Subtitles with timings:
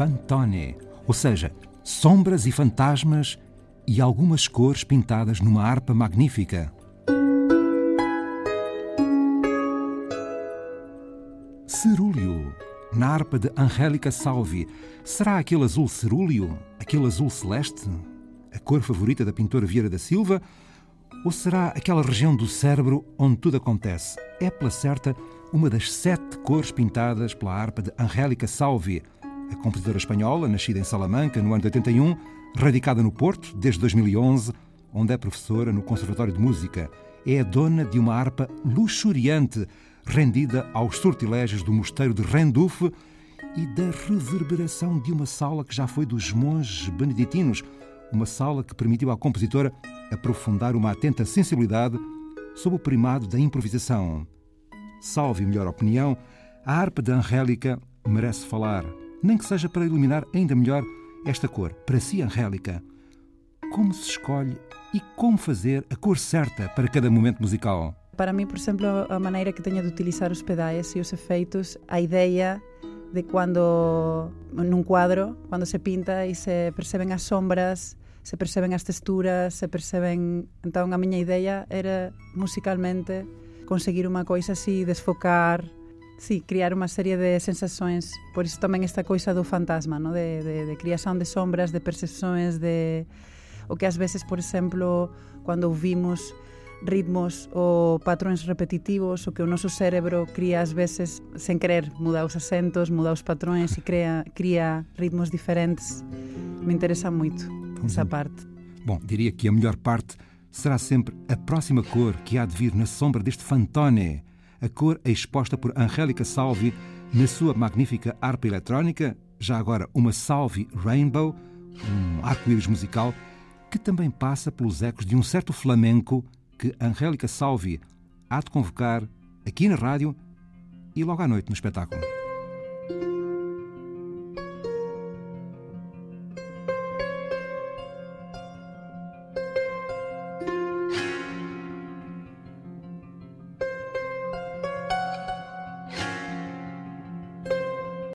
[0.00, 1.52] Fantone, ou seja,
[1.84, 3.38] sombras e fantasmas
[3.86, 6.72] e algumas cores pintadas numa harpa magnífica.
[11.66, 12.50] Cerúleo,
[12.94, 14.66] na harpa de Angélica Salvi.
[15.04, 16.58] Será aquele azul cerúleo?
[16.78, 17.86] Aquele azul celeste?
[18.54, 20.40] A cor favorita da pintora Vieira da Silva?
[21.26, 24.18] Ou será aquela região do cérebro onde tudo acontece?
[24.40, 25.14] É, pela certa,
[25.52, 29.02] uma das sete cores pintadas pela harpa de Angélica Salvi,
[29.52, 32.16] a compositora espanhola, nascida em Salamanca no ano de 81,
[32.56, 34.52] radicada no Porto desde 2011,
[34.92, 36.90] onde é professora no Conservatório de Música.
[37.26, 39.66] É a dona de uma harpa luxuriante,
[40.06, 42.82] rendida aos sortilégios do mosteiro de Rendulf
[43.56, 47.62] e da reverberação de uma sala que já foi dos monges beneditinos,
[48.12, 49.72] uma sala que permitiu à compositora
[50.10, 51.98] aprofundar uma atenta sensibilidade
[52.54, 54.26] sob o primado da improvisação.
[55.00, 56.16] Salve melhor opinião,
[56.64, 58.84] a harpa da Angélica merece falar,
[59.22, 60.82] nem que seja para iluminar ainda melhor
[61.26, 62.82] esta cor, para si, Angélica.
[63.72, 64.56] Como se escolhe
[64.94, 67.94] e como fazer a cor certa para cada momento musical?
[68.16, 71.78] Para mim, por exemplo, a maneira que tenho de utilizar os pedais e os efeitos,
[71.88, 72.60] a ideia
[73.12, 78.82] de quando num quadro, quando se pinta e se percebem as sombras, se percebem as
[78.82, 80.48] texturas, se percebem...
[80.64, 83.26] Então a minha ideia era musicalmente
[83.66, 85.64] conseguir uma coisa assim, desfocar,
[86.20, 88.12] sí, criar uma série de sensações.
[88.34, 90.12] Por isso também esta coisa do fantasma, ¿no?
[90.12, 93.06] de, de, de criação de sombras, de percepções, de
[93.68, 95.10] o que às vezes, por exemplo,
[95.42, 96.34] quando ouvimos
[96.86, 102.24] ritmos ou patrões repetitivos, o que o nosso cérebro cria às vezes sem querer, muda
[102.24, 106.04] os acentos, muda os patrões e cria, cria ritmos diferentes.
[106.62, 107.48] Me interessa muito
[107.84, 108.46] essa parte.
[108.84, 110.16] Bom, diria que a melhor parte
[110.50, 114.22] será sempre a próxima cor que há de vir na sombra deste Fantone,
[114.60, 116.74] a cor é exposta por Angélica Salvi
[117.12, 121.34] na sua magnífica harpa eletrónica, já agora uma Salvi Rainbow,
[121.88, 123.14] um arco-íris musical,
[123.70, 126.24] que também passa pelos ecos de um certo flamenco
[126.58, 127.80] que Angélica Salvi
[128.28, 129.02] há de convocar
[129.46, 130.14] aqui na rádio
[130.94, 132.19] e logo à noite no espetáculo.